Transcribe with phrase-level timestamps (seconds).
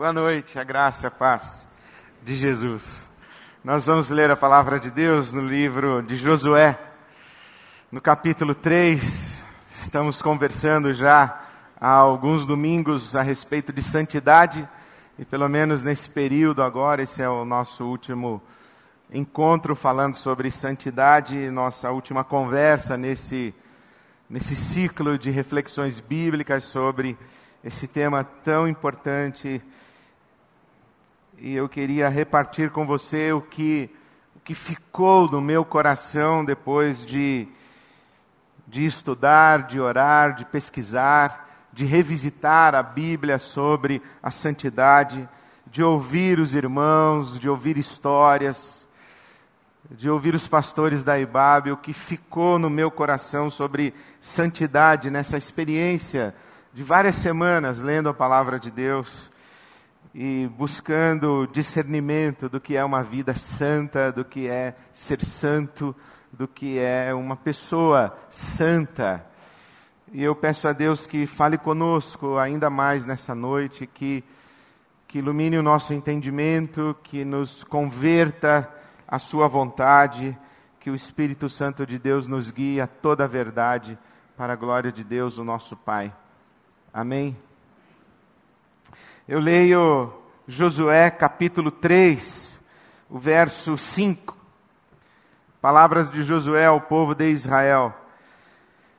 [0.00, 1.68] Boa noite, a graça e a paz
[2.22, 3.06] de Jesus.
[3.62, 6.78] Nós vamos ler a palavra de Deus no livro de Josué,
[7.92, 9.44] no capítulo 3.
[9.70, 11.42] Estamos conversando já
[11.78, 14.66] há alguns domingos a respeito de santidade,
[15.18, 18.42] e pelo menos nesse período agora, esse é o nosso último
[19.12, 23.54] encontro falando sobre santidade, nossa última conversa nesse,
[24.30, 27.18] nesse ciclo de reflexões bíblicas sobre
[27.62, 29.62] esse tema tão importante
[31.40, 33.90] e eu queria repartir com você o que,
[34.36, 37.48] o que ficou no meu coração depois de,
[38.68, 45.26] de estudar, de orar, de pesquisar, de revisitar a Bíblia sobre a santidade,
[45.66, 48.86] de ouvir os irmãos, de ouvir histórias,
[49.90, 55.38] de ouvir os pastores da IBAB, o que ficou no meu coração sobre santidade nessa
[55.38, 56.34] experiência
[56.74, 59.29] de várias semanas lendo a palavra de Deus
[60.14, 65.94] e buscando discernimento do que é uma vida santa, do que é ser santo,
[66.32, 69.24] do que é uma pessoa santa.
[70.12, 74.24] E eu peço a Deus que fale conosco ainda mais nessa noite, que,
[75.06, 78.68] que ilumine o nosso entendimento, que nos converta
[79.06, 80.36] à Sua vontade,
[80.80, 83.96] que o Espírito Santo de Deus nos guie a toda a verdade,
[84.36, 86.12] para a glória de Deus, o nosso Pai.
[86.92, 87.49] Amém.
[89.30, 90.12] Eu leio
[90.48, 92.60] Josué capítulo 3,
[93.08, 94.36] o verso 5.
[95.60, 97.94] Palavras de Josué ao povo de Israel.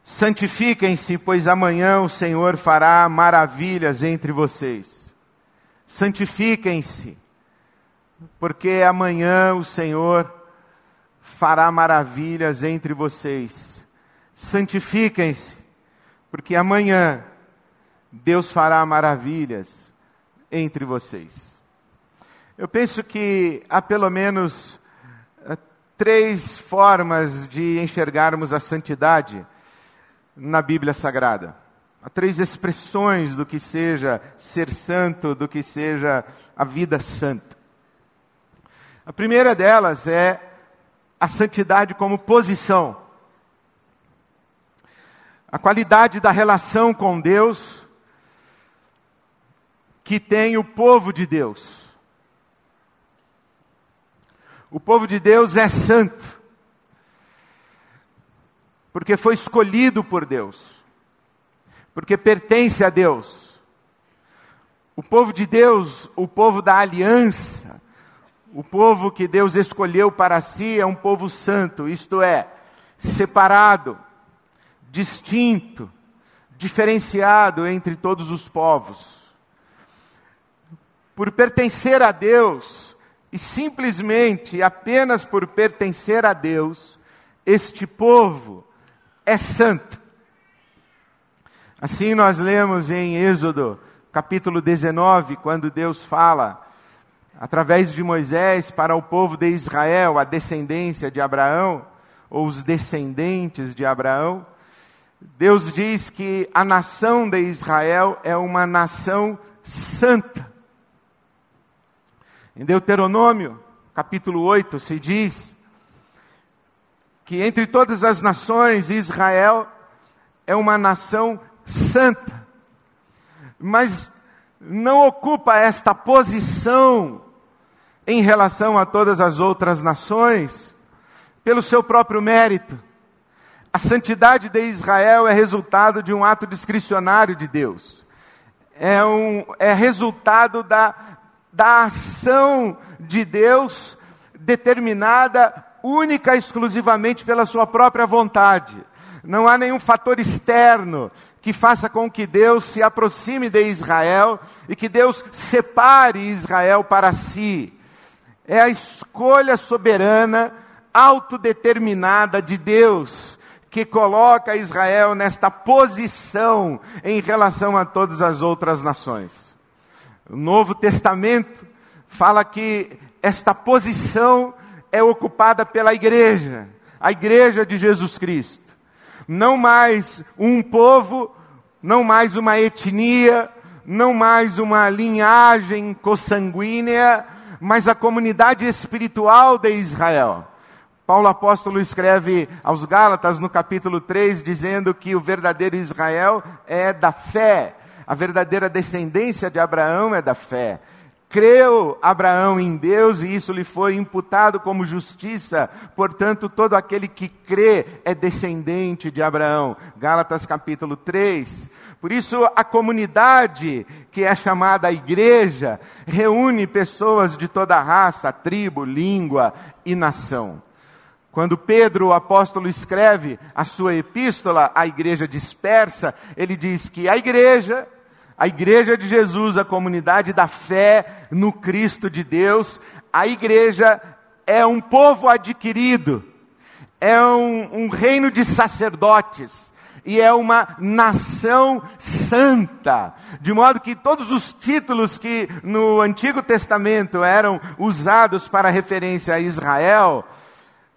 [0.02, 5.14] Santifiquem-se, pois amanhã o Senhor fará maravilhas entre vocês.
[5.86, 7.18] Santifiquem-se,
[8.40, 10.34] porque amanhã o Senhor
[11.20, 13.86] fará maravilhas entre vocês.
[14.34, 15.58] Santifiquem-se,
[16.32, 17.22] porque amanhã
[18.14, 19.91] Deus fará maravilhas
[20.52, 21.62] entre vocês.
[22.58, 24.76] Eu penso que há pelo menos
[25.46, 25.58] uh,
[25.98, 29.46] três formas de enxergarmos a santidade
[30.36, 31.56] na Bíblia Sagrada.
[32.04, 37.56] Há três expressões do que seja ser santo, do que seja a vida santa.
[39.06, 40.40] A primeira delas é
[41.20, 42.98] a santidade como posição.
[45.52, 47.81] A qualidade da relação com Deus
[50.04, 51.82] que tem o povo de Deus.
[54.70, 56.42] O povo de Deus é santo,
[58.94, 60.82] porque foi escolhido por Deus,
[61.94, 63.60] porque pertence a Deus.
[64.96, 67.82] O povo de Deus, o povo da aliança,
[68.54, 72.48] o povo que Deus escolheu para si é um povo santo, isto é,
[72.98, 73.98] separado,
[74.90, 75.92] distinto,
[76.58, 79.21] diferenciado entre todos os povos
[81.16, 82.96] por pertencer a Deus,
[83.32, 87.00] e simplesmente apenas por pertencer a Deus,
[87.46, 88.66] este povo
[89.26, 90.00] é santo.
[91.80, 93.80] Assim nós lemos em Êxodo,
[94.12, 96.68] capítulo 19, quando Deus fala
[97.40, 101.88] através de Moisés para o povo de Israel, a descendência de Abraão,
[102.30, 104.46] ou os descendentes de Abraão,
[105.20, 110.51] Deus diz que a nação de Israel é uma nação santa.
[112.54, 113.58] Em Deuteronômio,
[113.94, 115.56] capítulo 8, se diz
[117.24, 119.66] que entre todas as nações, Israel
[120.46, 122.46] é uma nação santa,
[123.58, 124.12] mas
[124.60, 127.22] não ocupa esta posição
[128.06, 130.76] em relação a todas as outras nações
[131.46, 132.78] pelo seu próprio mérito.
[133.72, 138.06] A santidade de Israel é resultado de um ato discricionário de Deus.
[138.76, 140.94] É, um, é resultado da
[141.52, 143.98] da ação de Deus
[144.40, 148.76] determinada única e exclusivamente pela sua própria vontade.
[149.24, 154.76] Não há nenhum fator externo que faça com que Deus se aproxime de Israel e
[154.76, 157.74] que Deus separe Israel para si.
[158.48, 160.54] É a escolha soberana,
[160.94, 163.40] autodeterminada de Deus
[163.70, 169.51] que coloca Israel nesta posição em relação a todas as outras nações.
[170.32, 171.68] O Novo Testamento
[172.08, 174.54] fala que esta posição
[174.90, 176.70] é ocupada pela igreja,
[177.02, 178.64] a igreja de Jesus Cristo.
[179.28, 181.36] Não mais um povo,
[181.84, 183.50] não mais uma etnia,
[183.86, 187.26] não mais uma linhagem consanguínea,
[187.60, 190.48] mas a comunidade espiritual de Israel.
[191.06, 197.12] Paulo apóstolo escreve aos Gálatas no capítulo 3 dizendo que o verdadeiro Israel é da
[197.12, 197.76] fé,
[198.06, 200.80] A verdadeira descendência de Abraão é da fé.
[201.32, 207.30] Creu Abraão em Deus e isso lhe foi imputado como justiça, portanto, todo aquele que
[207.30, 209.78] crê é descendente de Abraão.
[209.98, 211.70] Gálatas capítulo 3.
[212.02, 218.84] Por isso, a comunidade, que é chamada a igreja, reúne pessoas de toda raça, tribo,
[218.84, 219.54] língua
[219.86, 220.62] e nação.
[221.32, 227.16] Quando Pedro, o apóstolo, escreve a sua epístola à igreja dispersa, ele diz que a
[227.16, 227.88] igreja
[228.38, 232.82] a igreja de Jesus, a comunidade da fé no Cristo de Deus,
[233.14, 234.02] a igreja
[234.48, 236.24] é um povo adquirido,
[237.00, 239.72] é um, um reino de sacerdotes,
[240.04, 247.24] e é uma nação santa, de modo que todos os títulos que no Antigo Testamento
[247.24, 250.26] eram usados para referência a Israel,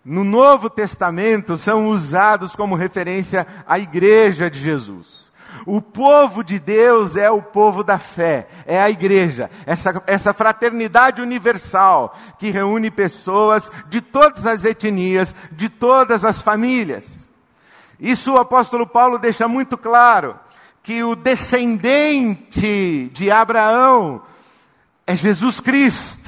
[0.04, 5.24] no Novo Testamento são usados como referência à igreja de Jesus.
[5.66, 11.22] O povo de Deus é o povo da fé, é a igreja, essa, essa fraternidade
[11.22, 17.30] universal que reúne pessoas de todas as etnias, de todas as famílias.
[17.98, 20.38] Isso o apóstolo Paulo deixa muito claro,
[20.82, 24.20] que o descendente de Abraão
[25.06, 26.23] é Jesus Cristo.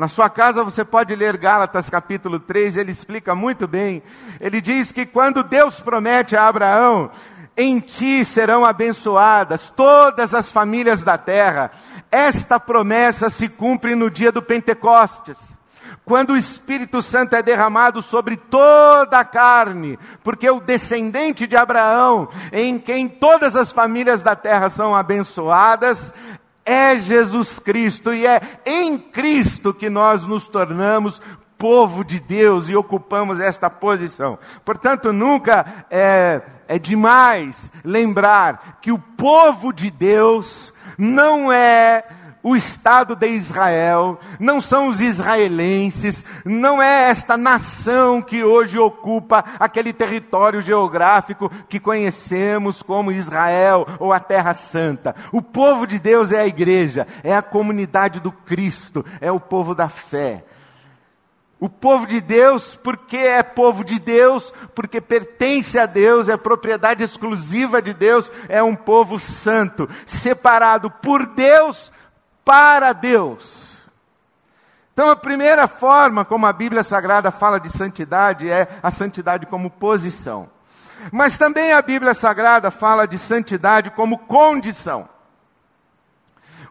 [0.00, 4.02] Na sua casa você pode ler Gálatas capítulo 3, ele explica muito bem.
[4.40, 7.10] Ele diz que quando Deus promete a Abraão
[7.54, 11.70] em ti serão abençoadas todas as famílias da terra.
[12.10, 15.58] Esta promessa se cumpre no dia do Pentecostes
[16.02, 22.26] quando o Espírito Santo é derramado sobre toda a carne, porque o descendente de Abraão,
[22.52, 26.14] em quem todas as famílias da terra são abençoadas,
[26.64, 31.20] é Jesus Cristo, e é em Cristo que nós nos tornamos
[31.60, 34.38] povo de Deus e ocupamos esta posição.
[34.64, 42.02] Portanto, nunca é, é demais lembrar que o povo de Deus não é
[42.42, 49.44] o Estado de Israel, não são os israelenses, não é esta nação que hoje ocupa
[49.58, 55.14] aquele território geográfico que conhecemos como Israel ou a Terra Santa.
[55.32, 59.74] O povo de Deus é a igreja, é a comunidade do Cristo, é o povo
[59.74, 60.44] da fé.
[61.60, 67.04] O povo de Deus, porque é povo de Deus, porque pertence a Deus, é propriedade
[67.04, 71.92] exclusiva de Deus, é um povo santo, separado por Deus
[72.44, 73.70] para Deus.
[74.92, 79.70] Então, a primeira forma como a Bíblia Sagrada fala de santidade é a santidade como
[79.70, 80.50] posição.
[81.10, 85.08] Mas também a Bíblia Sagrada fala de santidade como condição,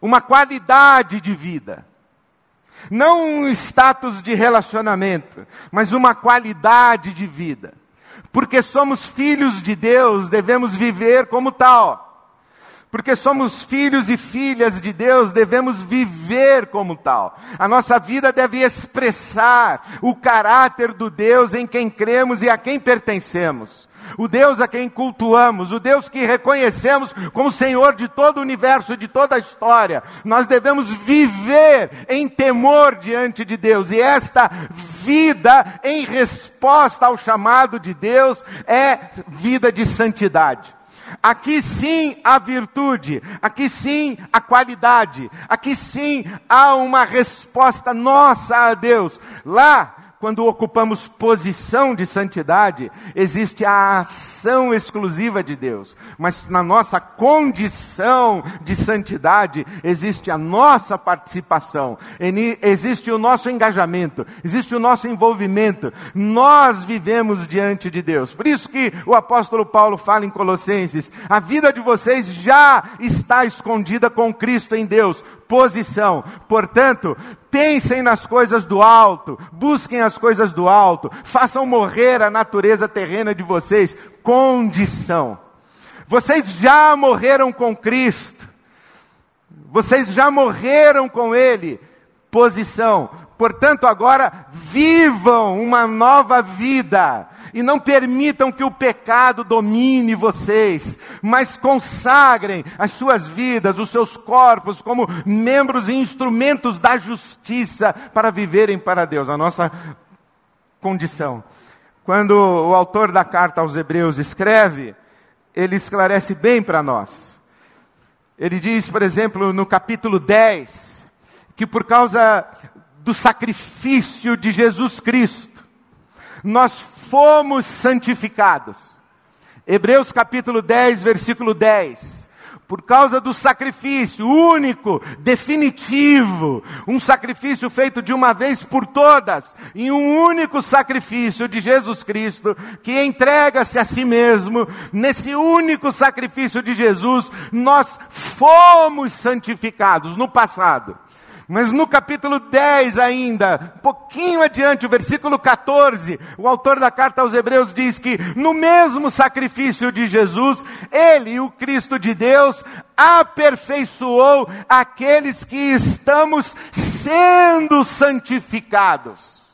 [0.01, 1.85] uma qualidade de vida.
[2.89, 7.73] Não um status de relacionamento, mas uma qualidade de vida.
[8.31, 12.08] Porque somos filhos de Deus, devemos viver como tal.
[12.91, 17.37] Porque somos filhos e filhas de Deus, devemos viver como tal.
[17.57, 22.79] A nossa vida deve expressar o caráter do Deus em quem cremos e a quem
[22.79, 28.41] pertencemos o Deus a quem cultuamos, o Deus que reconhecemos como Senhor de todo o
[28.41, 30.03] universo de toda a história.
[30.23, 37.79] Nós devemos viver em temor diante de Deus, e esta vida em resposta ao chamado
[37.79, 40.78] de Deus é vida de santidade.
[41.21, 48.73] Aqui sim há virtude, aqui sim há qualidade, aqui sim há uma resposta nossa a
[48.73, 49.19] Deus.
[49.45, 55.95] Lá quando ocupamos posição de santidade, existe a ação exclusiva de Deus.
[56.17, 61.97] Mas na nossa condição de santidade, existe a nossa participação,
[62.61, 65.93] existe o nosso engajamento, existe o nosso envolvimento.
[66.13, 68.33] Nós vivemos diante de Deus.
[68.33, 73.45] Por isso que o apóstolo Paulo fala em Colossenses: a vida de vocês já está
[73.45, 76.23] escondida com Cristo em Deus posição.
[76.47, 77.17] Portanto,
[77.49, 83.33] pensem nas coisas do alto, busquem as coisas do alto, façam morrer a natureza terrena
[83.33, 83.97] de vocês.
[84.21, 85.39] Condição.
[86.07, 88.47] Vocês já morreram com Cristo.
[89.71, 91.79] Vocês já morreram com Ele.
[92.31, 93.09] Posição.
[93.37, 101.57] Portanto, agora vivam uma nova vida e não permitam que o pecado domine vocês, mas
[101.57, 108.77] consagrem as suas vidas, os seus corpos como membros e instrumentos da justiça para viverem
[108.77, 109.71] para Deus, a nossa
[110.79, 111.43] condição.
[112.03, 114.95] Quando o autor da carta aos Hebreus escreve,
[115.55, 117.39] ele esclarece bem para nós.
[118.37, 120.98] Ele diz, por exemplo, no capítulo 10,
[121.59, 122.47] que por causa
[122.99, 125.65] do sacrifício de Jesus Cristo,
[126.41, 128.77] nós fomos santificados.
[129.67, 132.29] Hebreus capítulo 10, versículo 10.
[132.65, 139.89] por causa do sacrifício único, definitivo, um sacrifício feito de uma vez por todas, em
[139.89, 146.75] um único sacrifício de Jesus Cristo, que entrega-se a si mesmo, nesse único sacrifício de
[146.75, 150.95] Jesus, nós fomos santificados no passado.
[151.51, 157.23] Mas no capítulo 10 ainda, um pouquinho adiante, o versículo 14, o autor da carta
[157.23, 162.63] aos Hebreus diz que no mesmo sacrifício de Jesus, ele, o Cristo de Deus,
[162.95, 169.51] aperfeiçoou aqueles que estamos sendo santificados.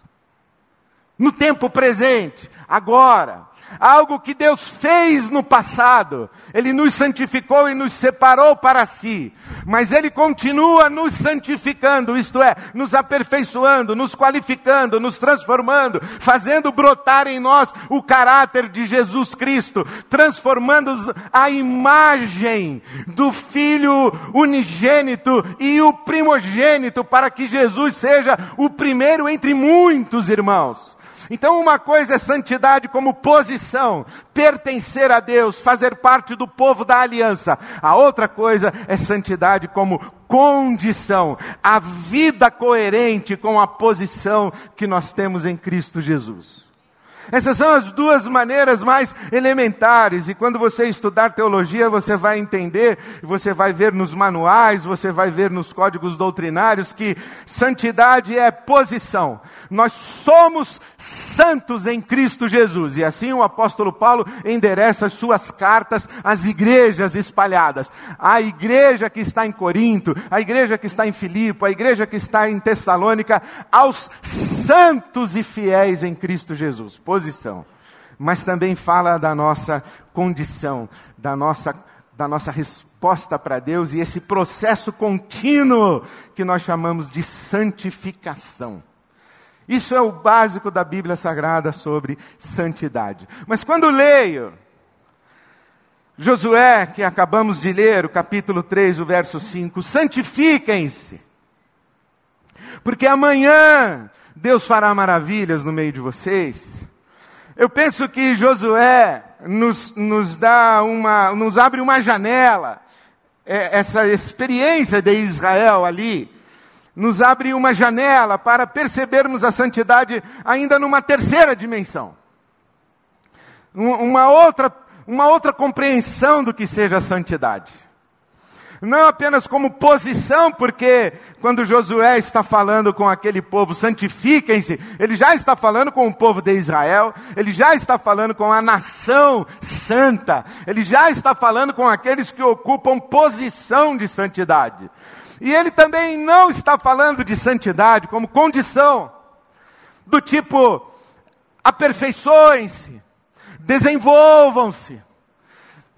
[1.18, 3.48] No tempo presente, agora
[3.80, 6.30] algo que Deus fez no passado.
[6.54, 9.34] Ele nos santificou e nos separou para si,
[9.66, 17.28] mas Ele continua nos santificando, isto é, nos aperfeiçoando, nos qualificando, nos transformando, fazendo brotar
[17.28, 25.94] em nós o caráter de Jesus Cristo, transformando a imagem do Filho unigênito e o
[25.94, 30.95] primogênito, para que Jesus seja o primeiro entre muitos irmãos.
[31.30, 37.00] Então, uma coisa é santidade como posição, pertencer a Deus, fazer parte do povo da
[37.00, 37.58] aliança.
[37.82, 45.14] A outra coisa é santidade como condição, a vida coerente com a posição que nós
[45.14, 46.65] temos em Cristo Jesus.
[47.32, 52.98] Essas são as duas maneiras mais elementares, e quando você estudar teologia, você vai entender,
[53.22, 57.16] você vai ver nos manuais, você vai ver nos códigos doutrinários que
[57.46, 59.40] santidade é posição.
[59.70, 66.08] Nós somos santos em Cristo Jesus, e assim o apóstolo Paulo endereça as suas cartas
[66.24, 67.92] às igrejas espalhadas.
[68.20, 72.16] A igreja que está em Corinto, a igreja que está em Filipe, a igreja que
[72.16, 73.42] está em Tessalônica,
[73.72, 77.66] aos santos e fiéis em Cristo Jesus posição,
[78.20, 79.82] mas também fala da nossa
[80.12, 81.74] condição, da nossa,
[82.12, 86.04] da nossa resposta para Deus e esse processo contínuo
[86.36, 88.84] que nós chamamos de santificação.
[89.66, 93.26] Isso é o básico da Bíblia Sagrada sobre santidade.
[93.48, 94.52] Mas quando leio
[96.18, 101.22] Josué, que acabamos de ler, o capítulo 3, o verso 5, santifiquem-se,
[102.84, 106.85] porque amanhã Deus fará maravilhas no meio de vocês.
[107.56, 112.82] Eu penso que Josué nos, nos dá uma, nos abre uma janela,
[113.46, 116.30] é, essa experiência de Israel ali,
[116.94, 122.16] nos abre uma janela para percebermos a santidade ainda numa terceira dimensão.
[123.74, 124.72] Uma outra,
[125.06, 127.85] uma outra compreensão do que seja a santidade
[128.82, 135.36] não apenas como posição, porque quando Josué está falando com aquele povo, santifiquem-se, ele já
[135.36, 140.44] está falando com o povo de Israel, ele já está falando com a nação santa,
[140.68, 144.90] ele já está falando com aqueles que ocupam posição de santidade.
[145.40, 149.12] E ele também não está falando de santidade como condição,
[150.06, 150.86] do tipo,
[151.64, 153.02] aperfeiçoem-se,
[153.60, 155.02] desenvolvam-se,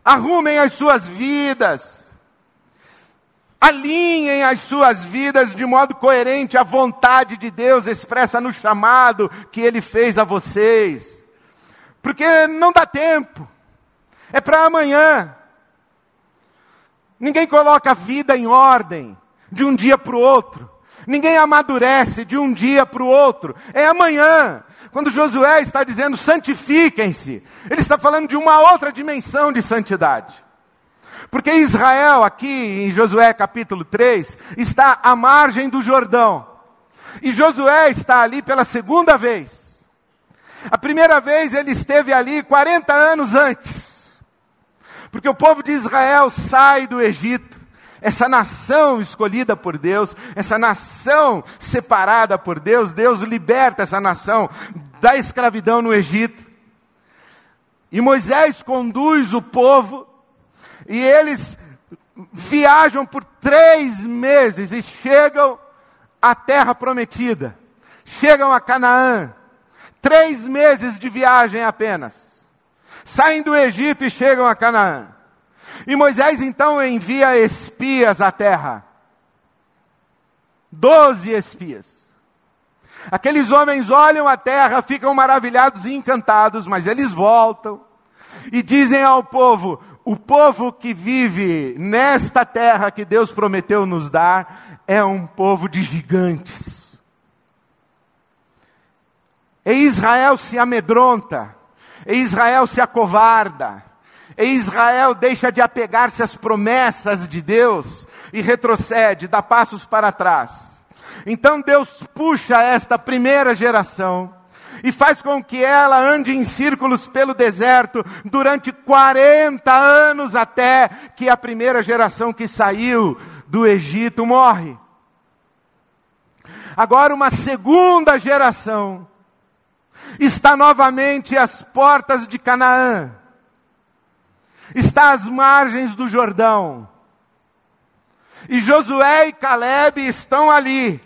[0.03, 2.06] arrumem as suas vidas,
[3.59, 9.61] Alinhem as suas vidas de modo coerente à vontade de Deus expressa no chamado que
[9.61, 11.25] Ele fez a vocês.
[12.01, 13.47] Porque não dá tempo.
[14.31, 15.35] É para amanhã.
[17.19, 19.17] Ninguém coloca a vida em ordem
[19.51, 20.69] de um dia para o outro.
[21.07, 23.55] Ninguém amadurece de um dia para o outro.
[23.73, 24.63] É amanhã.
[24.91, 30.46] Quando Josué está dizendo santifiquem-se, ele está falando de uma outra dimensão de santidade.
[31.29, 36.47] Porque Israel, aqui em Josué capítulo 3, está à margem do Jordão.
[37.21, 39.83] E Josué está ali pela segunda vez.
[40.69, 44.11] A primeira vez ele esteve ali 40 anos antes.
[45.11, 47.57] Porque o povo de Israel sai do Egito.
[47.99, 54.47] Essa nação escolhida por Deus, essa nação separada por Deus, Deus liberta essa nação
[55.01, 56.45] da escravidão no Egito.
[57.91, 60.07] E Moisés conduz o povo
[60.87, 61.57] e eles
[62.33, 65.59] viajam por três meses e chegam
[66.21, 67.57] à terra prometida.
[68.05, 69.33] Chegam a Canaã.
[70.01, 72.47] Três meses de viagem apenas.
[73.03, 75.07] Saem do Egito e chegam a Canaã.
[75.85, 78.85] E Moisés então envia espias à terra.
[80.71, 82.07] Doze espias.
[83.11, 87.81] Aqueles homens olham a terra, ficam maravilhados e encantados, mas eles voltam
[88.51, 94.79] e dizem ao povo: o povo que vive nesta terra que Deus prometeu nos dar
[94.87, 96.97] é um povo de gigantes.
[99.65, 101.53] E Israel se amedronta,
[102.05, 103.83] e Israel se acovarda,
[104.37, 110.79] E Israel deixa de apegar-se às promessas de Deus e retrocede, dá passos para trás.
[111.25, 114.36] Então Deus puxa esta primeira geração
[114.83, 121.29] e faz com que ela ande em círculos pelo deserto durante 40 anos até que
[121.29, 123.17] a primeira geração que saiu
[123.47, 124.77] do Egito morre.
[126.75, 129.07] Agora, uma segunda geração
[130.19, 133.11] está novamente às portas de Canaã,
[134.75, 136.87] está às margens do Jordão.
[138.47, 141.01] E Josué e Caleb estão ali,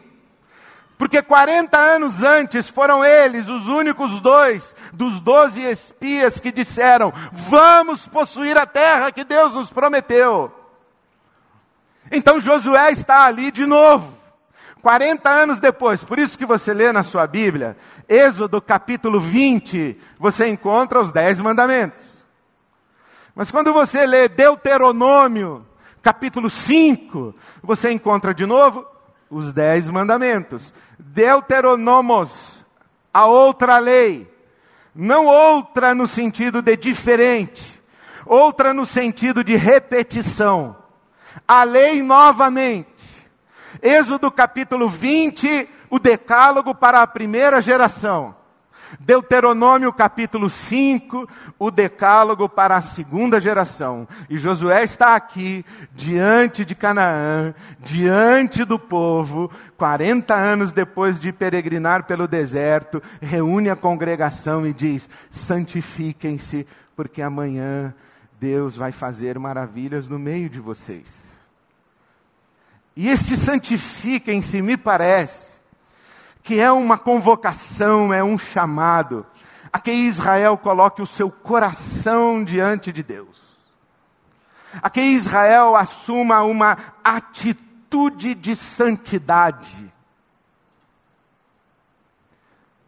[1.01, 8.07] porque 40 anos antes foram eles os únicos dois dos doze espias que disseram: Vamos
[8.07, 10.53] possuir a terra que Deus nos prometeu.
[12.11, 14.15] Então Josué está ali de novo.
[14.83, 17.75] 40 anos depois, por isso que você lê na sua Bíblia,
[18.07, 22.23] Êxodo capítulo 20, você encontra os dez mandamentos.
[23.33, 25.65] Mas quando você lê Deuteronômio
[26.03, 28.90] capítulo 5, você encontra de novo
[29.31, 30.73] os dez mandamentos.
[30.99, 32.63] Deuteronomos,
[33.11, 34.31] a outra lei,
[34.93, 37.81] não outra no sentido de diferente,
[38.25, 40.77] outra no sentido de repetição.
[41.47, 42.91] A lei novamente
[43.81, 48.35] Êxodo capítulo 20, o decálogo para a primeira geração.
[48.99, 54.07] Deuteronômio capítulo 5, o decálogo para a segunda geração.
[54.29, 62.03] E Josué está aqui, diante de Canaã, diante do povo, 40 anos depois de peregrinar
[62.03, 67.93] pelo deserto, reúne a congregação e diz: santifiquem-se, porque amanhã
[68.39, 71.31] Deus vai fazer maravilhas no meio de vocês.
[72.95, 75.60] E este santifiquem-se, me parece,
[76.43, 79.25] que é uma convocação, é um chamado
[79.71, 83.41] a que Israel coloque o seu coração diante de Deus.
[84.81, 89.91] A que Israel assuma uma atitude de santidade.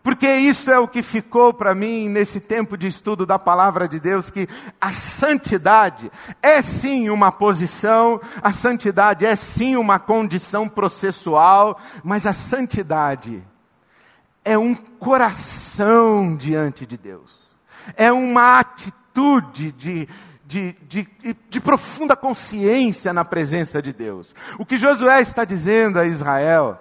[0.02, 4.02] Porque isso é o que ficou para mim nesse tempo de estudo da palavra de
[4.02, 4.50] Deus, que
[4.82, 12.34] a santidade é sim uma posição, a santidade é sim uma condição processual, mas a
[12.34, 13.42] santidade
[14.44, 17.36] é um coração diante de Deus.
[17.96, 20.08] É uma atitude de,
[20.46, 21.08] de, de,
[21.50, 24.36] de, profunda consciência na presença de Deus.
[24.58, 26.80] O que Josué está dizendo a Israel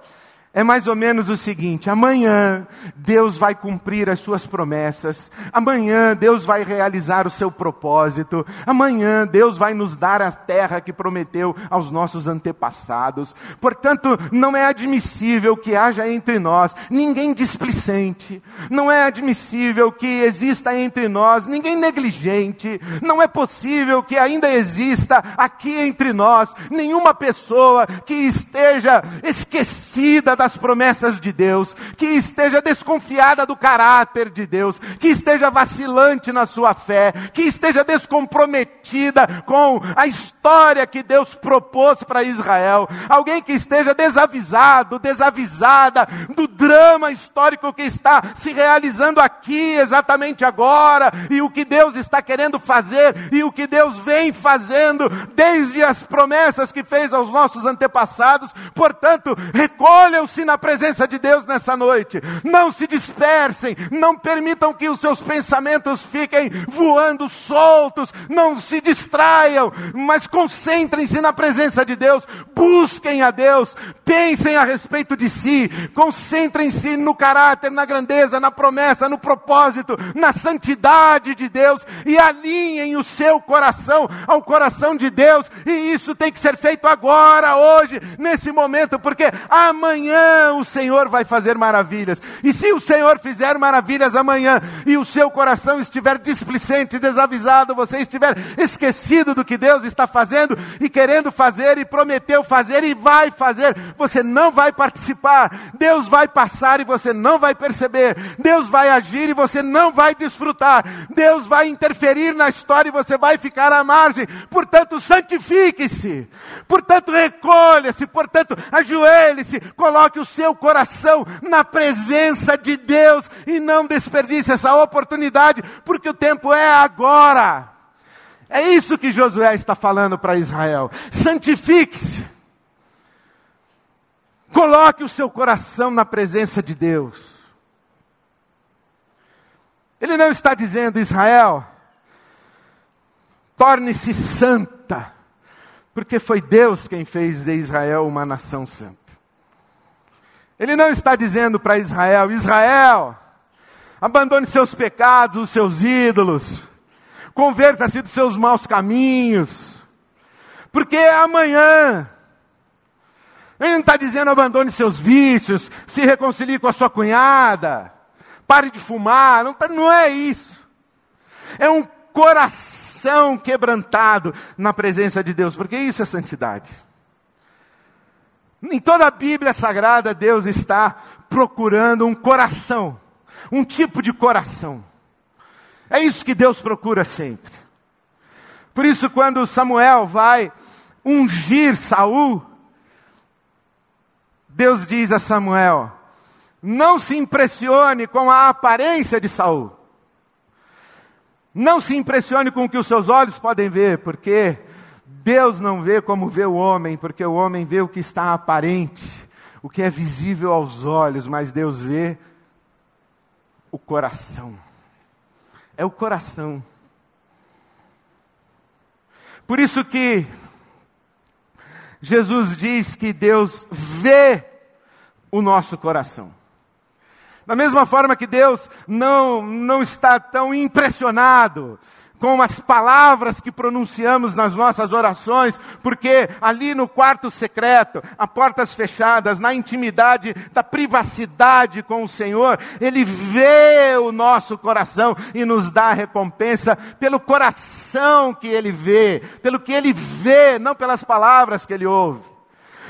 [0.54, 6.44] é mais ou menos o seguinte: amanhã Deus vai cumprir as suas promessas, amanhã Deus
[6.44, 11.90] vai realizar o seu propósito, amanhã Deus vai nos dar a terra que prometeu aos
[11.90, 13.34] nossos antepassados.
[13.60, 20.76] Portanto, não é admissível que haja entre nós ninguém displicente, não é admissível que exista
[20.76, 27.86] entre nós ninguém negligente, não é possível que ainda exista aqui entre nós nenhuma pessoa
[27.86, 35.06] que esteja esquecida das promessas de Deus, que esteja desconfiada do caráter de Deus, que
[35.06, 42.24] esteja vacilante na sua fé, que esteja descomprometida com a história que Deus propôs para
[42.24, 50.44] Israel, alguém que esteja desavisado, desavisada do drama histórico que está se realizando aqui exatamente
[50.44, 55.84] agora, e o que Deus está querendo fazer, e o que Deus vem fazendo desde
[55.84, 58.52] as promessas que fez aos nossos antepassados.
[58.74, 62.20] Portanto, recolha o se na presença de Deus nessa noite.
[62.42, 69.72] Não se dispersem, não permitam que os seus pensamentos fiquem voando soltos, não se distraiam,
[69.94, 76.96] mas concentrem-se na presença de Deus, busquem a Deus, pensem a respeito de si, concentrem-se
[76.96, 83.04] no caráter, na grandeza, na promessa, no propósito, na santidade de Deus e alinhem o
[83.04, 88.50] seu coração ao coração de Deus, e isso tem que ser feito agora, hoje, nesse
[88.50, 92.22] momento, porque amanhã amanhã o Senhor vai fazer maravilhas.
[92.42, 97.98] E se o Senhor fizer maravilhas amanhã e o seu coração estiver displicente, desavisado, você
[97.98, 103.30] estiver esquecido do que Deus está fazendo e querendo fazer e prometeu fazer e vai
[103.30, 105.50] fazer, você não vai participar.
[105.74, 108.16] Deus vai passar e você não vai perceber.
[108.38, 110.84] Deus vai agir e você não vai desfrutar.
[111.14, 114.26] Deus vai interferir na história e você vai ficar à margem.
[114.50, 116.28] Portanto, santifique-se.
[116.68, 118.06] Portanto, recolha-se.
[118.06, 119.60] Portanto, ajoelhe-se.
[119.76, 126.08] Coloque Coloque o seu coração na presença de Deus e não desperdice essa oportunidade, porque
[126.08, 127.70] o tempo é agora.
[128.48, 130.90] É isso que Josué está falando para Israel.
[131.10, 132.26] Santifique-se.
[134.52, 137.32] Coloque o seu coração na presença de Deus.
[139.98, 141.64] Ele não está dizendo, Israel,
[143.56, 145.10] torne-se santa,
[145.94, 149.01] porque foi Deus quem fez de Israel uma nação santa.
[150.62, 153.18] Ele não está dizendo para Israel: Israel,
[154.00, 156.62] abandone seus pecados, os seus ídolos,
[157.34, 159.82] converta-se dos seus maus caminhos,
[160.70, 162.08] porque amanhã
[163.58, 167.92] ele não está dizendo abandone seus vícios, se reconcilie com a sua cunhada,
[168.46, 170.64] pare de fumar, não, tá, não é isso.
[171.58, 176.70] É um coração quebrantado na presença de Deus, porque isso é santidade.
[178.62, 180.96] Em toda a Bíblia Sagrada, Deus está
[181.28, 182.98] procurando um coração,
[183.50, 184.84] um tipo de coração.
[185.90, 187.52] É isso que Deus procura sempre.
[188.72, 190.52] Por isso, quando Samuel vai
[191.04, 192.42] ungir Saul,
[194.48, 195.92] Deus diz a Samuel:
[196.62, 199.72] não se impressione com a aparência de Saul.
[201.52, 204.56] Não se impressione com o que os seus olhos podem ver, porque
[205.20, 209.04] Deus não vê como vê o homem, porque o homem vê o que está aparente,
[209.62, 212.16] o que é visível aos olhos, mas Deus vê
[213.70, 214.58] o coração.
[215.76, 216.62] É o coração.
[219.46, 220.26] Por isso que
[222.00, 224.44] Jesus diz que Deus vê
[225.30, 226.32] o nosso coração.
[227.46, 231.78] Da mesma forma que Deus não, não está tão impressionado
[232.22, 238.72] com as palavras que pronunciamos nas nossas orações, porque ali no quarto secreto, a portas
[238.72, 245.72] fechadas, na intimidade da privacidade com o Senhor, Ele vê o nosso coração e nos
[245.72, 251.66] dá a recompensa pelo coração que Ele vê, pelo que Ele vê, não pelas palavras
[251.66, 252.31] que Ele ouve.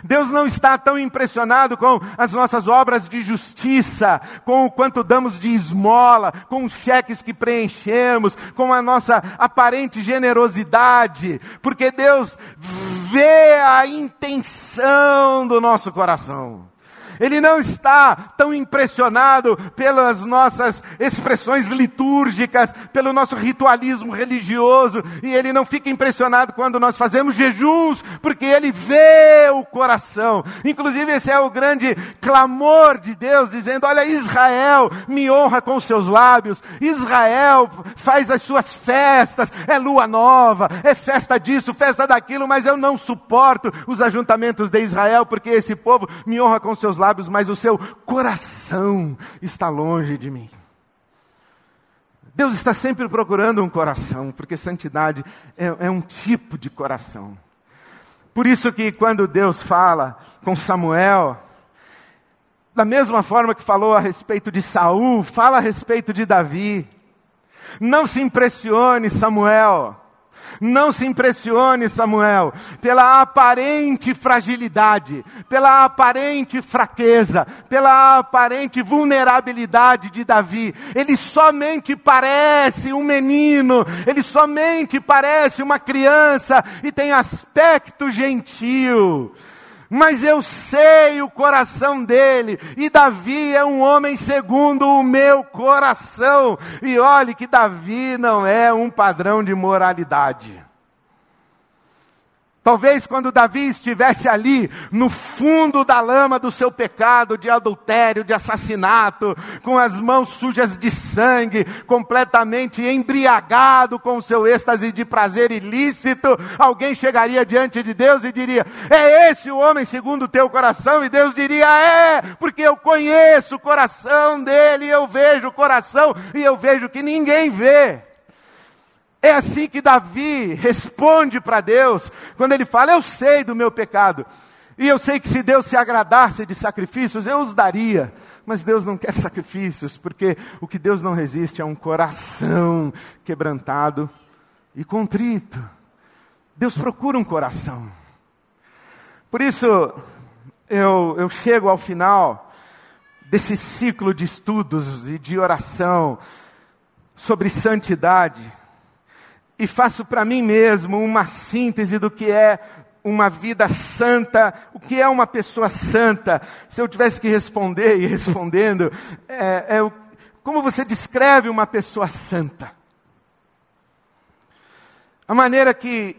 [0.03, 5.39] Deus não está tão impressionado com as nossas obras de justiça, com o quanto damos
[5.39, 13.55] de esmola, com os cheques que preenchemos, com a nossa aparente generosidade, porque Deus vê
[13.67, 16.72] a intenção do nosso coração.
[17.23, 25.53] Ele não está tão impressionado pelas nossas expressões litúrgicas, pelo nosso ritualismo religioso, e ele
[25.53, 30.45] não fica impressionado quando nós fazemos jejuns, porque ele vê o coração.
[30.65, 36.09] Inclusive, esse é o grande clamor de Deus, dizendo: Olha, Israel me honra com seus
[36.09, 42.67] lábios, Israel faz as suas festas, é lua nova, é festa disso, festa daquilo, mas
[42.67, 47.12] eu não suporto os ajuntamentos de Israel, porque esse povo me honra com seus lábios
[47.13, 50.49] lábios, mas o seu coração está longe de mim.
[52.35, 55.23] Deus está sempre procurando um coração, porque santidade
[55.57, 57.37] é, é um tipo de coração.
[58.33, 61.39] Por isso que quando Deus fala com Samuel,
[62.75, 66.89] da mesma forma que falou a respeito de Saul, fala a respeito de Davi.
[67.79, 70.02] Não se impressione, Samuel.
[70.61, 80.75] Não se impressione, Samuel, pela aparente fragilidade, pela aparente fraqueza, pela aparente vulnerabilidade de Davi.
[80.95, 89.33] Ele somente parece um menino, ele somente parece uma criança e tem aspecto gentil
[89.95, 96.59] mas eu sei o coração dele, e Davi é um homem segundo o meu coração.
[96.81, 100.72] E olhe que Davi não é um padrão de moralidade.
[102.63, 108.33] Talvez quando Davi estivesse ali, no fundo da lama do seu pecado de adultério, de
[108.33, 115.51] assassinato, com as mãos sujas de sangue, completamente embriagado com o seu êxtase de prazer
[115.51, 120.49] ilícito, alguém chegaria diante de Deus e diria: É esse o homem segundo o teu
[120.49, 121.05] coração?
[121.05, 126.41] E Deus diria: É, porque eu conheço o coração dele, eu vejo o coração e
[126.41, 128.12] eu vejo que ninguém vê.
[129.23, 134.27] É assim que Davi responde para Deus, quando ele fala: Eu sei do meu pecado,
[134.77, 138.13] e eu sei que se Deus se agradasse de sacrifícios, eu os daria.
[138.45, 142.93] Mas Deus não quer sacrifícios, porque o que Deus não resiste é um coração
[143.25, 144.11] quebrantado
[144.75, 145.63] e contrito.
[146.57, 147.89] Deus procura um coração.
[149.31, 149.67] Por isso,
[150.69, 152.51] eu, eu chego ao final
[153.23, 156.19] desse ciclo de estudos e de oração
[157.15, 158.53] sobre santidade
[159.63, 162.59] e faço para mim mesmo uma síntese do que é
[163.05, 166.43] uma vida santa, o que é uma pessoa santa.
[166.69, 168.91] Se eu tivesse que responder e respondendo,
[169.29, 169.93] é, é,
[170.43, 172.73] como você descreve uma pessoa santa?
[175.29, 176.17] A maneira que,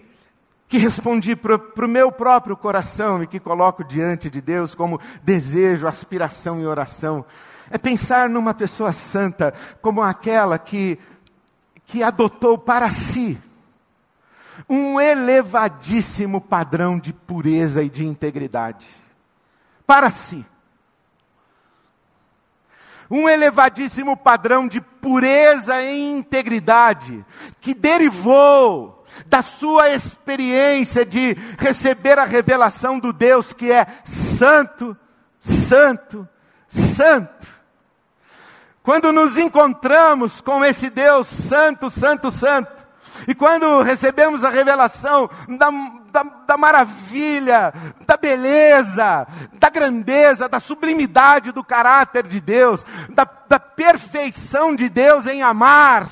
[0.66, 5.86] que respondi para o meu próprio coração e que coloco diante de Deus como desejo,
[5.86, 7.26] aspiração e oração,
[7.70, 10.98] é pensar numa pessoa santa como aquela que
[11.86, 13.40] que adotou para si
[14.70, 18.88] um elevadíssimo padrão de pureza e de integridade
[19.86, 20.46] para si.
[23.10, 27.24] Um elevadíssimo padrão de pureza e integridade
[27.62, 34.98] que derivou da sua experiência de receber a revelação do Deus que é santo,
[35.40, 36.28] santo,
[36.68, 37.53] santo.
[38.84, 42.86] Quando nos encontramos com esse Deus santo, santo, santo,
[43.26, 45.70] e quando recebemos a revelação da,
[46.12, 47.74] da, da, maravilha,
[48.06, 55.28] da beleza, da grandeza, da sublimidade do caráter de Deus, da, da perfeição de Deus
[55.28, 56.10] em amar,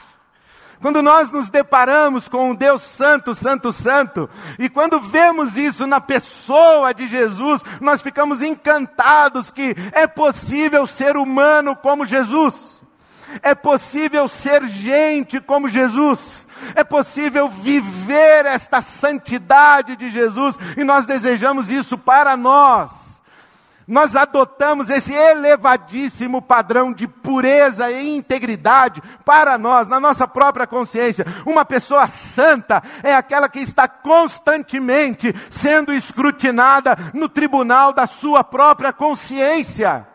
[0.82, 6.02] quando nós nos deparamos com um Deus Santo, Santo, Santo, e quando vemos isso na
[6.02, 12.82] pessoa de Jesus, nós ficamos encantados que é possível ser humano como Jesus,
[13.44, 21.06] é possível ser gente como Jesus, é possível viver esta santidade de Jesus, e nós
[21.06, 23.01] desejamos isso para nós
[23.88, 31.26] nós adotamos esse elevadíssimo padrão de pureza e integridade para nós, na nossa própria consciência.
[31.46, 38.94] Uma pessoa santa é aquela que está constantemente sendo escrutinada no tribunal da sua própria
[38.94, 40.11] consciência.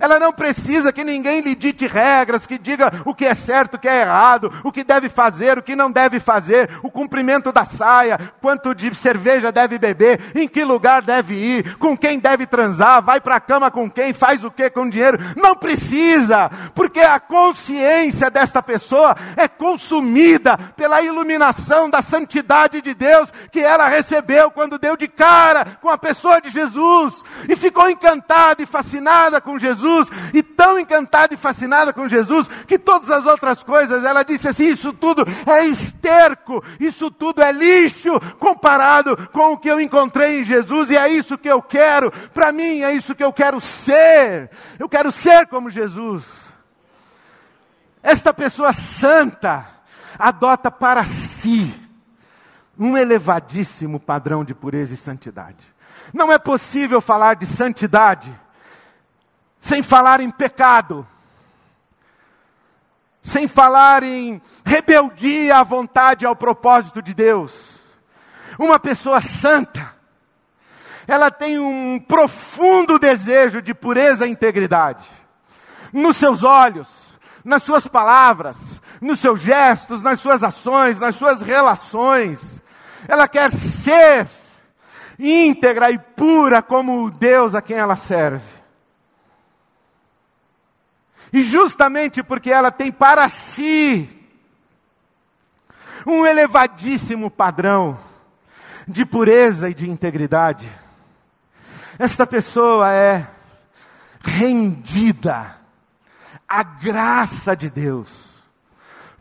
[0.00, 3.78] Ela não precisa que ninguém lhe dite regras, que diga o que é certo, o
[3.78, 7.64] que é errado, o que deve fazer, o que não deve fazer, o cumprimento da
[7.64, 13.02] saia, quanto de cerveja deve beber, em que lugar deve ir, com quem deve transar,
[13.02, 15.18] vai para a cama com quem, faz o que com dinheiro.
[15.36, 23.32] Não precisa, porque a consciência desta pessoa é consumida pela iluminação da santidade de Deus
[23.50, 28.62] que ela recebeu quando deu de cara com a pessoa de Jesus e ficou encantada
[28.62, 33.26] e fascinada com Jesus Jesus, e tão encantada e fascinada com Jesus, que todas as
[33.26, 39.52] outras coisas, ela disse assim: Isso tudo é esterco, isso tudo é lixo, comparado com
[39.52, 42.92] o que eu encontrei em Jesus, e é isso que eu quero, para mim é
[42.92, 46.24] isso que eu quero ser, eu quero ser como Jesus.
[48.02, 49.66] Esta pessoa santa
[50.18, 51.74] adota para si
[52.78, 55.76] um elevadíssimo padrão de pureza e santidade.
[56.12, 58.32] Não é possível falar de santidade
[59.66, 61.04] sem falar em pecado,
[63.20, 67.80] sem falar em rebeldia à vontade e ao propósito de Deus.
[68.60, 69.92] Uma pessoa santa,
[71.04, 75.04] ela tem um profundo desejo de pureza e integridade.
[75.92, 82.62] Nos seus olhos, nas suas palavras, nos seus gestos, nas suas ações, nas suas relações.
[83.08, 84.28] Ela quer ser
[85.18, 88.55] íntegra e pura como o Deus a quem ela serve.
[91.36, 94.08] E justamente porque ela tem para si
[96.06, 97.98] um elevadíssimo padrão
[98.88, 100.66] de pureza e de integridade,
[101.98, 103.28] esta pessoa é
[104.22, 105.58] rendida
[106.48, 108.42] à graça de Deus.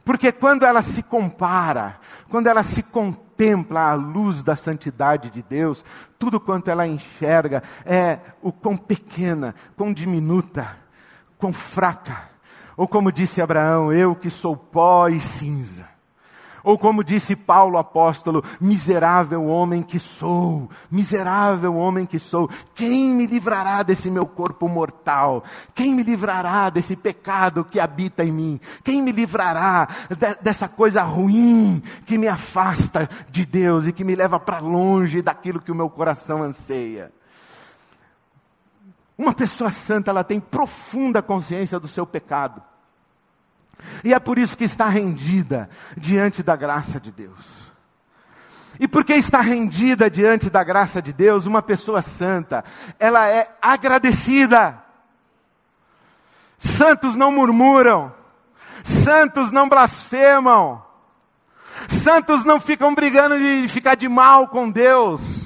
[0.05, 1.99] Porque quando ela se compara,
[2.29, 5.83] quando ela se contempla à luz da santidade de Deus,
[6.17, 10.84] tudo quanto ela enxerga é o quão pequena, quão diminuta,
[11.37, 12.29] quão fraca.
[12.77, 15.95] Ou como disse Abraão, eu que sou pó e cinza.
[16.65, 23.27] Ou como disse Paulo apóstolo, miserável homem que sou, miserável homem que sou, quem me
[23.27, 25.43] livrará desse meu corpo mortal?
[25.75, 28.59] Quem me livrará desse pecado que habita em mim?
[28.83, 34.15] Quem me livrará de, dessa coisa ruim que me afasta de Deus e que me
[34.15, 37.11] leva para longe daquilo que o meu coração anseia?
[39.17, 42.61] Uma pessoa santa, ela tem profunda consciência do seu pecado.
[44.03, 47.65] E é por isso que está rendida diante da graça de Deus.
[48.77, 52.63] E porque está rendida diante da graça de Deus, uma pessoa santa,
[52.99, 54.83] ela é agradecida.
[56.57, 58.13] Santos não murmuram,
[58.83, 60.83] santos não blasfemam,
[61.87, 65.44] santos não ficam brigando de ficar de mal com Deus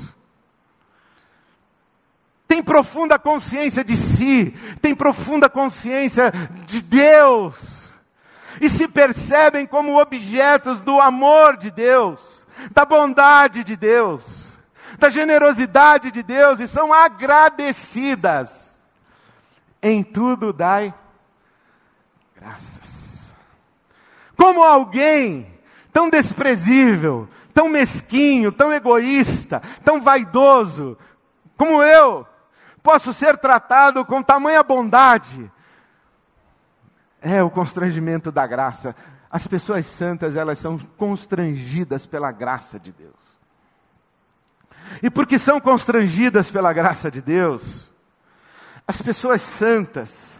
[2.49, 6.33] tem profunda consciência de si, tem profunda consciência
[6.65, 7.55] de Deus,
[8.59, 14.47] e se percebem como objetos do amor de Deus, da bondade de Deus,
[14.97, 18.79] da generosidade de Deus, e são agradecidas.
[19.81, 20.91] Em tudo dai
[22.35, 23.31] graças.
[24.35, 25.47] Como alguém
[25.93, 30.97] tão desprezível, tão mesquinho, tão egoísta, tão vaidoso,
[31.55, 32.25] como eu,
[32.83, 35.51] posso ser tratado com tamanha bondade.
[37.21, 38.95] É o constrangimento da graça.
[39.29, 43.37] As pessoas santas, elas são constrangidas pela graça de Deus.
[45.03, 47.89] E porque são constrangidas pela graça de Deus,
[48.87, 50.39] as pessoas santas,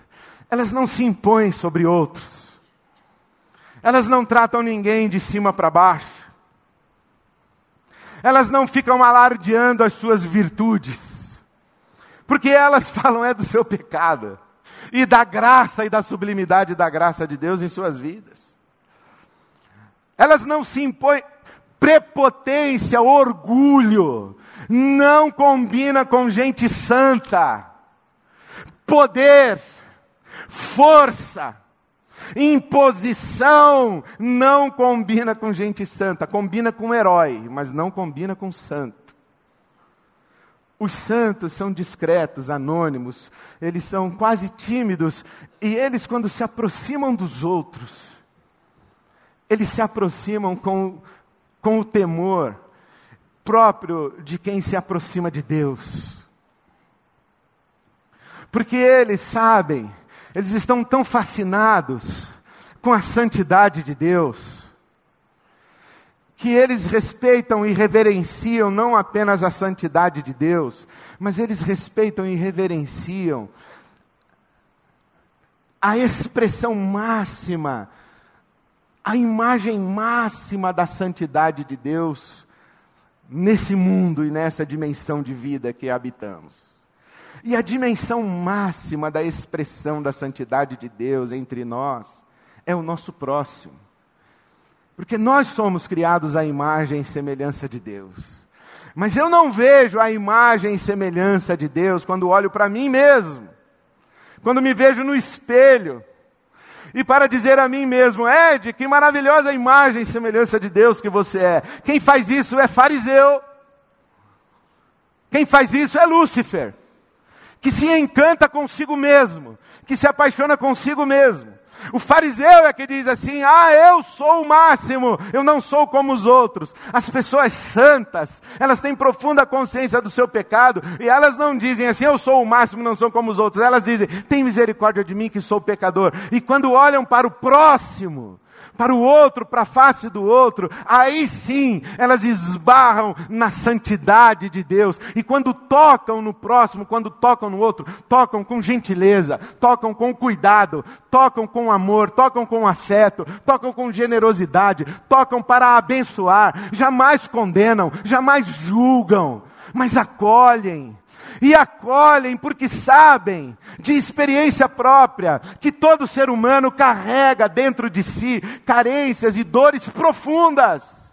[0.49, 2.49] elas não se impõem sobre outros.
[3.83, 6.19] Elas não tratam ninguém de cima para baixo.
[8.23, 11.18] Elas não ficam alardeando as suas virtudes.
[12.29, 14.37] Porque elas falam é do seu pecado
[14.93, 18.55] e da graça e da sublimidade da graça de Deus em suas vidas.
[20.15, 21.23] Elas não se impõem
[21.79, 24.37] prepotência, orgulho,
[24.69, 27.65] não combina com gente santa.
[28.85, 29.59] Poder,
[30.47, 31.55] força,
[32.35, 39.08] imposição não combina com gente santa, combina com herói, mas não combina com santo.
[40.79, 43.29] Os santos são discretos, anônimos,
[43.61, 45.25] eles são quase tímidos,
[45.59, 48.11] e eles, quando se aproximam dos outros,
[49.49, 51.01] eles se aproximam com,
[51.61, 52.55] com o temor
[53.43, 56.25] próprio de quem se aproxima de Deus.
[58.49, 59.93] Porque eles sabem,
[60.33, 62.25] eles estão tão fascinados
[62.81, 64.58] com a santidade de Deus,
[66.39, 70.87] que eles respeitam e reverenciam não apenas a santidade de Deus,
[71.19, 73.49] mas eles respeitam e reverenciam
[75.81, 77.89] a expressão máxima,
[79.03, 82.47] a imagem máxima da santidade de Deus
[83.29, 86.69] nesse mundo e nessa dimensão de vida que habitamos.
[87.43, 92.25] E a dimensão máxima da expressão da santidade de Deus entre nós
[92.65, 93.88] é o nosso próximo.
[94.99, 98.45] Porque nós somos criados à imagem e semelhança de Deus.
[98.93, 103.47] Mas eu não vejo a imagem e semelhança de Deus quando olho para mim mesmo.
[104.43, 106.03] Quando me vejo no espelho.
[106.93, 111.07] E para dizer a mim mesmo, Ed, que maravilhosa imagem e semelhança de Deus que
[111.07, 111.63] você é.
[111.85, 113.41] Quem faz isso é fariseu.
[115.31, 116.73] Quem faz isso é Lúcifer.
[117.61, 119.57] Que se encanta consigo mesmo.
[119.85, 121.57] Que se apaixona consigo mesmo.
[121.93, 126.13] O fariseu é que diz assim: ah, eu sou o máximo, eu não sou como
[126.13, 126.73] os outros.
[126.91, 132.05] As pessoas santas, elas têm profunda consciência do seu pecado e elas não dizem assim:
[132.05, 133.63] eu sou o máximo, não sou como os outros.
[133.63, 136.13] Elas dizem: tem misericórdia de mim que sou pecador.
[136.31, 138.39] E quando olham para o próximo,
[138.77, 144.63] para o outro, para a face do outro, aí sim elas esbarram na santidade de
[144.63, 144.99] Deus.
[145.15, 150.83] E quando tocam no próximo, quando tocam no outro, tocam com gentileza, tocam com cuidado,
[151.09, 158.45] tocam com amor, tocam com afeto, tocam com generosidade, tocam para abençoar, jamais condenam, jamais
[158.47, 159.41] julgam,
[159.73, 160.98] mas acolhem
[161.41, 168.41] e acolhem porque sabem de experiência própria que todo ser humano carrega dentro de si
[168.65, 171.08] carências e dores profundas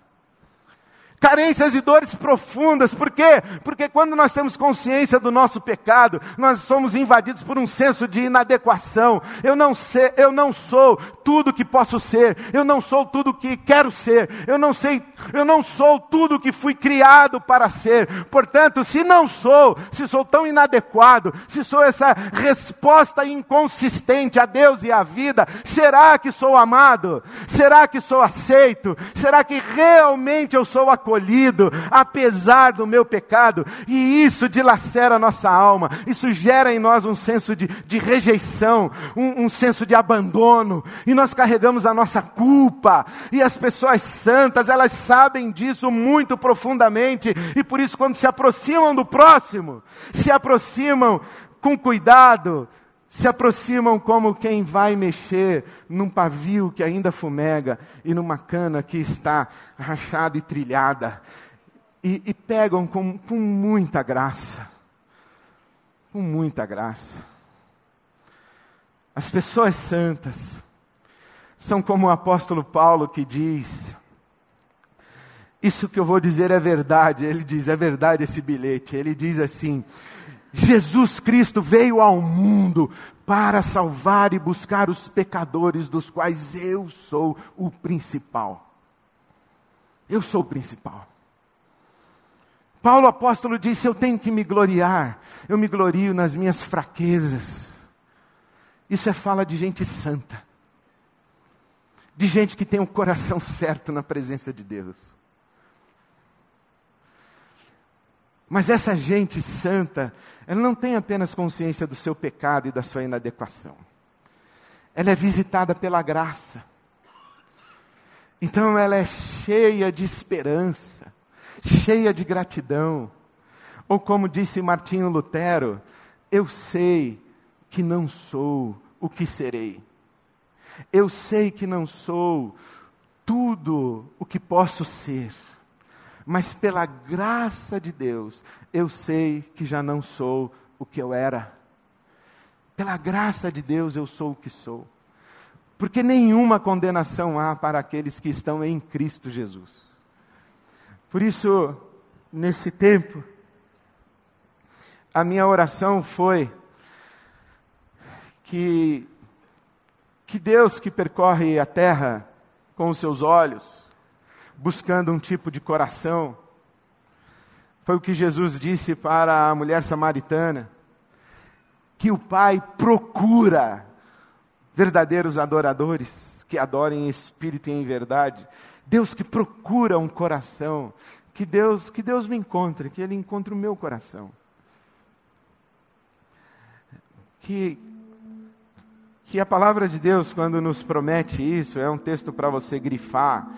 [1.20, 2.94] carências e dores profundas.
[2.94, 3.42] Por quê?
[3.64, 8.22] Porque quando nós temos consciência do nosso pecado, nós somos invadidos por um senso de
[8.22, 9.20] inadequação.
[9.42, 12.37] Eu não sei, eu não sou tudo que posso ser.
[12.52, 14.31] Eu não sou tudo que quero ser.
[14.46, 15.02] Eu não sei,
[15.33, 18.24] eu não sou tudo que fui criado para ser.
[18.26, 24.83] Portanto, se não sou, se sou tão inadequado, se sou essa resposta inconsistente a Deus
[24.83, 27.22] e à vida, será que sou amado?
[27.48, 28.96] Será que sou aceito?
[29.14, 31.06] Será que realmente eu sou acolhido?
[31.07, 37.05] Escolhido, apesar do meu pecado, e isso dilacera a nossa alma, isso gera em nós
[37.05, 42.21] um senso de, de rejeição, um, um senso de abandono, e nós carregamos a nossa
[42.21, 48.27] culpa, e as pessoas santas, elas sabem disso muito profundamente, e por isso, quando se
[48.27, 51.21] aproximam do próximo, se aproximam
[51.61, 52.69] com cuidado,
[53.09, 58.99] se aproximam como quem vai mexer num pavio que ainda fumega e numa cana que
[58.99, 61.21] está rachada e trilhada.
[62.03, 64.69] E, e pegam com, com muita graça.
[66.12, 67.19] Com muita graça.
[69.14, 70.57] As pessoas santas
[71.59, 73.97] são como o apóstolo Paulo que diz:
[75.63, 77.25] Isso que eu vou dizer é verdade.
[77.25, 78.94] Ele diz: É verdade esse bilhete.
[78.94, 79.83] Ele diz assim:
[80.53, 82.90] Jesus Cristo veio ao mundo
[83.27, 88.75] para salvar e buscar os pecadores, dos quais eu sou o principal.
[90.09, 91.09] Eu sou o principal.
[92.81, 95.19] Paulo apóstolo disse: Eu tenho que me gloriar,
[95.49, 97.75] eu me glorio nas minhas fraquezas.
[98.88, 100.40] Isso é fala de gente santa,
[102.17, 105.15] de gente que tem o um coração certo na presença de Deus.
[108.49, 110.13] Mas essa gente santa,
[110.47, 113.77] ela não tem apenas consciência do seu pecado e da sua inadequação.
[114.94, 116.65] Ela é visitada pela graça.
[118.40, 121.13] Então ela é cheia de esperança,
[121.65, 123.11] cheia de gratidão.
[123.88, 125.81] Ou como disse Martinho Lutero,
[126.31, 127.21] eu sei
[127.69, 129.83] que não sou o que serei.
[130.92, 132.55] Eu sei que não sou
[133.25, 135.33] tudo o que posso ser,
[136.27, 141.56] mas pela graça de Deus, eu sei que já não sou o que eu era.
[142.77, 144.85] Pela graça de Deus, eu sou o que sou.
[145.79, 149.83] Porque nenhuma condenação há para aqueles que estão em Cristo Jesus.
[151.08, 151.77] Por isso,
[152.33, 153.22] nesse tempo,
[155.14, 156.52] a minha oração foi
[158.42, 159.08] que,
[160.27, 162.29] que Deus que percorre a terra
[162.74, 163.86] com os seus olhos,
[164.57, 166.37] buscando um tipo de coração.
[167.85, 170.69] Foi o que Jesus disse para a mulher samaritana,
[171.98, 173.87] que o Pai procura
[174.75, 178.46] verdadeiros adoradores que adorem em espírito e em verdade.
[178.87, 180.92] Deus que procura um coração,
[181.33, 184.31] que Deus, que Deus me encontre, que ele encontre o meu coração.
[187.40, 187.79] Que
[189.27, 193.50] que a palavra de Deus, quando nos promete isso, é um texto para você grifar,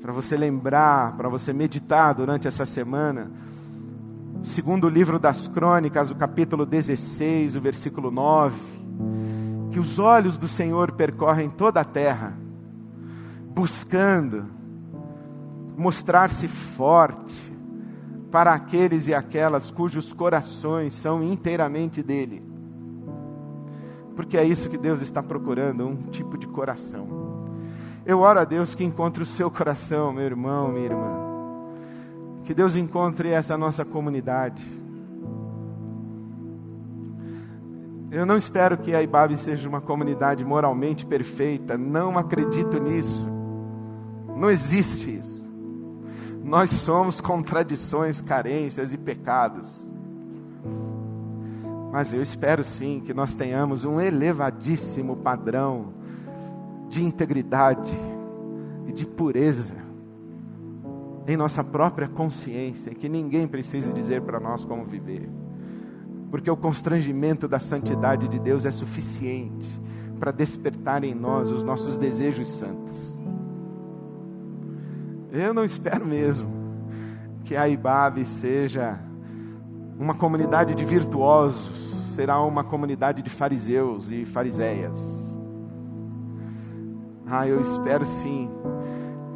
[0.00, 3.30] para você lembrar, para você meditar durante essa semana.
[4.42, 8.58] Segundo o livro das Crônicas, o capítulo 16, o versículo 9,
[9.70, 12.36] que os olhos do Senhor percorrem toda a terra,
[13.54, 14.46] buscando
[15.76, 17.50] mostrar-se forte
[18.30, 22.50] para aqueles e aquelas cujos corações são inteiramente dele
[24.20, 27.29] porque é isso que Deus está procurando, um tipo de coração.
[28.04, 31.30] Eu oro a Deus que encontre o seu coração, meu irmão, minha irmã.
[32.44, 34.62] Que Deus encontre essa nossa comunidade.
[38.10, 43.28] Eu não espero que a Ibabe seja uma comunidade moralmente perfeita, não acredito nisso.
[44.34, 45.48] Não existe isso.
[46.42, 49.86] Nós somos contradições, carências e pecados.
[51.92, 55.92] Mas eu espero sim que nós tenhamos um elevadíssimo padrão
[56.90, 57.96] de integridade
[58.86, 59.76] e de pureza
[61.26, 65.30] em nossa própria consciência, que ninguém precise dizer para nós como viver,
[66.30, 69.80] porque o constrangimento da santidade de Deus é suficiente
[70.18, 73.18] para despertar em nós os nossos desejos santos.
[75.30, 76.50] Eu não espero mesmo
[77.44, 79.00] que a Ibabe seja
[79.96, 85.29] uma comunidade de virtuosos, será uma comunidade de fariseus e fariseias.
[87.32, 88.50] Ah, eu espero sim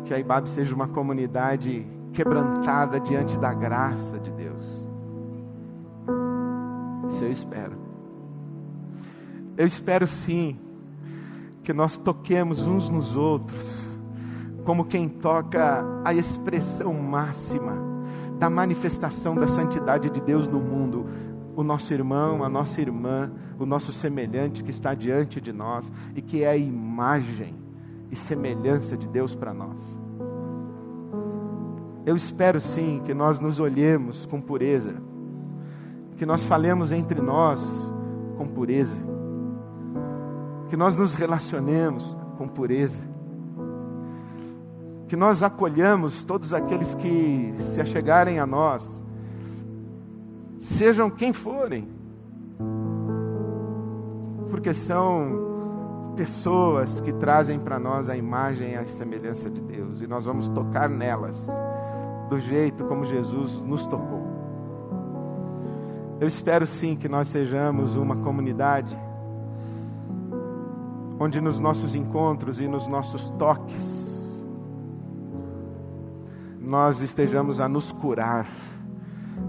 [0.05, 4.85] que a Ibabe seja uma comunidade quebrantada diante da graça de Deus.
[7.09, 7.77] Isso eu espero.
[9.57, 10.59] Eu espero sim
[11.63, 13.81] que nós toquemos uns nos outros,
[14.65, 17.75] como quem toca a expressão máxima
[18.41, 21.07] da manifestação da santidade de Deus no mundo.
[21.55, 26.21] O nosso irmão, a nossa irmã, o nosso semelhante que está diante de nós e
[26.21, 27.63] que é a imagem
[28.11, 29.99] e semelhança de Deus para nós.
[32.07, 34.95] Eu espero sim que nós nos olhemos com pureza,
[36.17, 37.65] que nós falemos entre nós
[38.37, 39.03] com pureza,
[40.69, 43.15] que nós nos relacionemos com pureza
[45.15, 49.03] que nós acolhamos todos aqueles que se achegarem a nós,
[50.59, 51.89] sejam quem forem,
[54.51, 55.54] porque são
[56.15, 60.49] pessoas que trazem para nós a imagem e a semelhança de Deus, e nós vamos
[60.49, 61.49] tocar nelas
[62.29, 64.25] do jeito como Jesus nos tocou.
[66.21, 68.99] Eu espero sim que nós sejamos uma comunidade
[71.19, 74.05] onde nos nossos encontros e nos nossos toques
[76.61, 78.49] nós estejamos a nos curar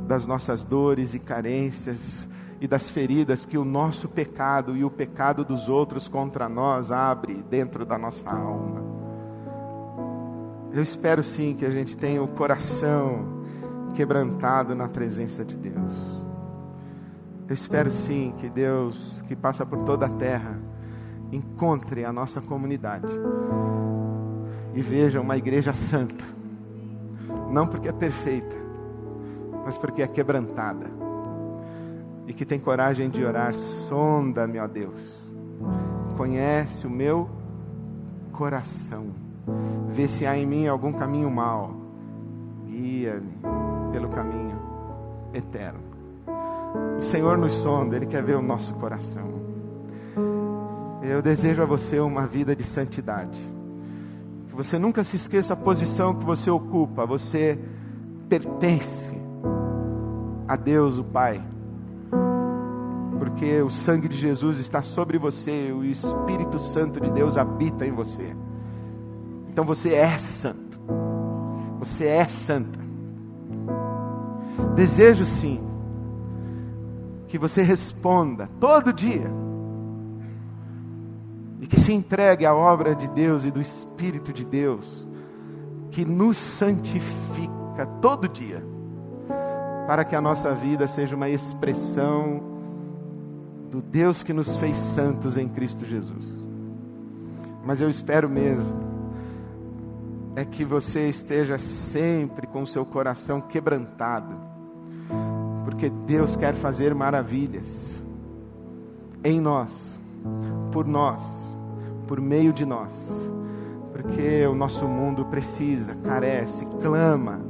[0.07, 2.27] das nossas dores e carências
[2.59, 7.43] e das feridas que o nosso pecado e o pecado dos outros contra nós abre
[7.43, 8.83] dentro da nossa alma.
[10.71, 13.43] Eu espero sim que a gente tenha o coração
[13.93, 16.25] quebrantado na presença de Deus.
[17.47, 20.59] Eu espero sim que Deus, que passa por toda a terra,
[21.31, 23.07] encontre a nossa comunidade
[24.73, 26.35] e veja uma igreja santa
[27.49, 28.55] não porque é perfeita,
[29.63, 31.04] mas porque é quebrantada.
[32.27, 35.25] E que tem coragem de orar, sonda-me, ó Deus.
[36.17, 37.29] Conhece o meu
[38.31, 39.07] coração.
[39.89, 41.75] Vê se há em mim algum caminho mau.
[42.67, 43.37] Guia-me
[43.91, 44.59] pelo caminho
[45.33, 45.79] eterno.
[46.97, 49.35] O Senhor nos sonda, Ele quer ver o nosso coração.
[51.01, 53.39] Eu desejo a você uma vida de santidade
[54.47, 57.05] Que você nunca se esqueça a posição que você ocupa.
[57.05, 57.59] Você
[58.27, 59.13] pertence
[60.47, 61.43] a Deus, o Pai.
[63.25, 67.91] Porque o sangue de Jesus está sobre você, o Espírito Santo de Deus habita em
[67.91, 68.35] você.
[69.49, 70.79] Então você é santo.
[71.79, 72.79] Você é santa.
[74.75, 75.59] Desejo sim
[77.27, 79.31] que você responda todo dia
[81.59, 85.05] e que se entregue à obra de Deus e do Espírito de Deus,
[85.89, 88.63] que nos santifica todo dia,
[89.87, 92.54] para que a nossa vida seja uma expressão
[93.75, 96.25] do Deus que nos fez santos em Cristo Jesus.
[97.65, 98.85] Mas eu espero mesmo
[100.33, 104.33] é que você esteja sempre com seu coração quebrantado,
[105.65, 108.01] porque Deus quer fazer maravilhas
[109.25, 109.99] em nós,
[110.71, 111.45] por nós,
[112.07, 113.11] por meio de nós,
[113.91, 117.41] porque o nosso mundo precisa, carece, clama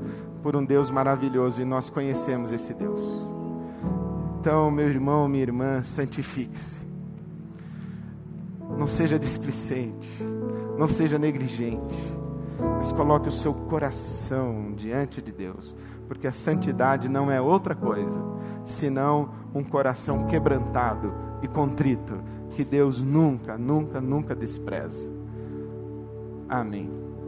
[0.41, 3.35] por um Deus maravilhoso e nós conhecemos esse Deus.
[4.45, 6.77] Então, meu irmão, minha irmã, santifique-se.
[8.77, 10.07] Não seja displicente,
[10.77, 12.13] não seja negligente
[12.59, 15.75] mas coloque o seu coração diante de Deus,
[16.07, 18.21] porque a santidade não é outra coisa
[18.63, 22.19] senão um coração quebrantado e contrito,
[22.51, 25.09] que Deus nunca, nunca, nunca despreza.
[26.47, 27.04] Amém.